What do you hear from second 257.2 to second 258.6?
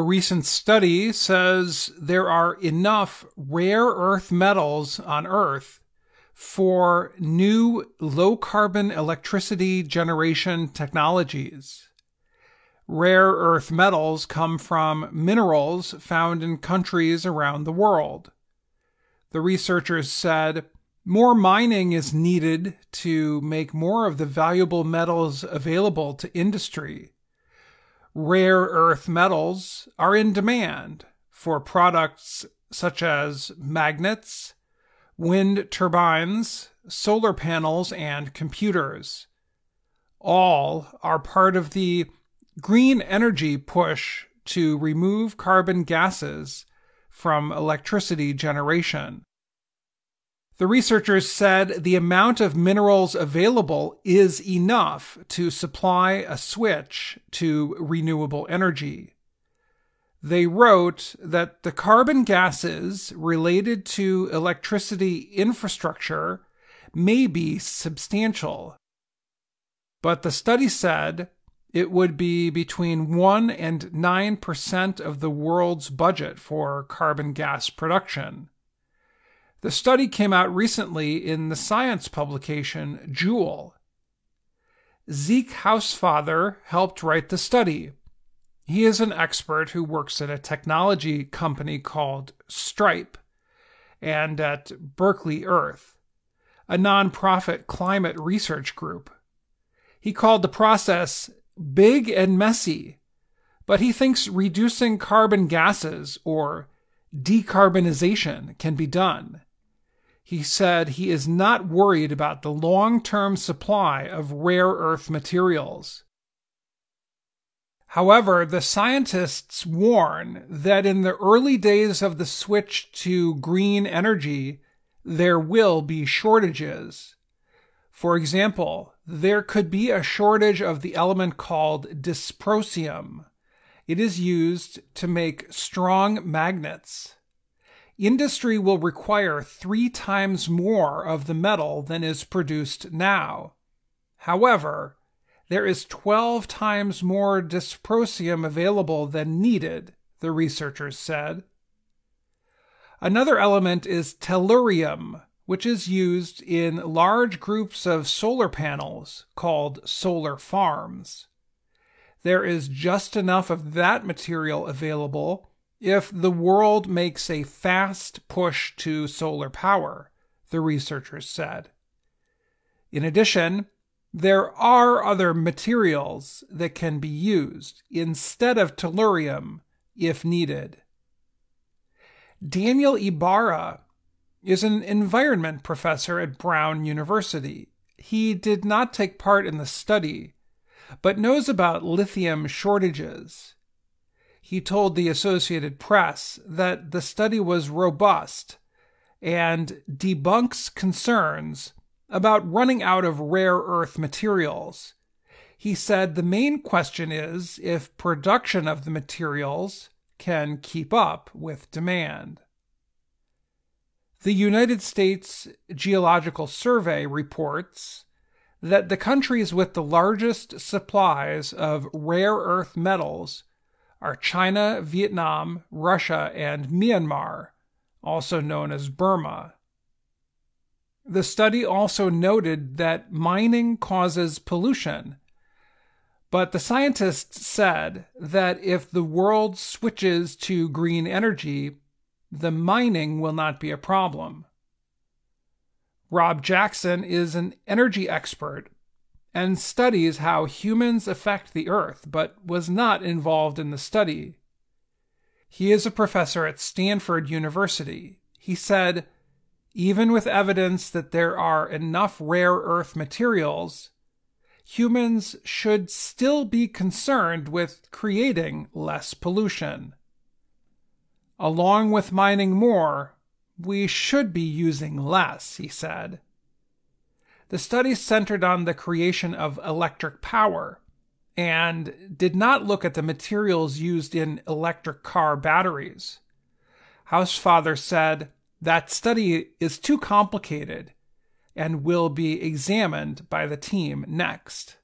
University. He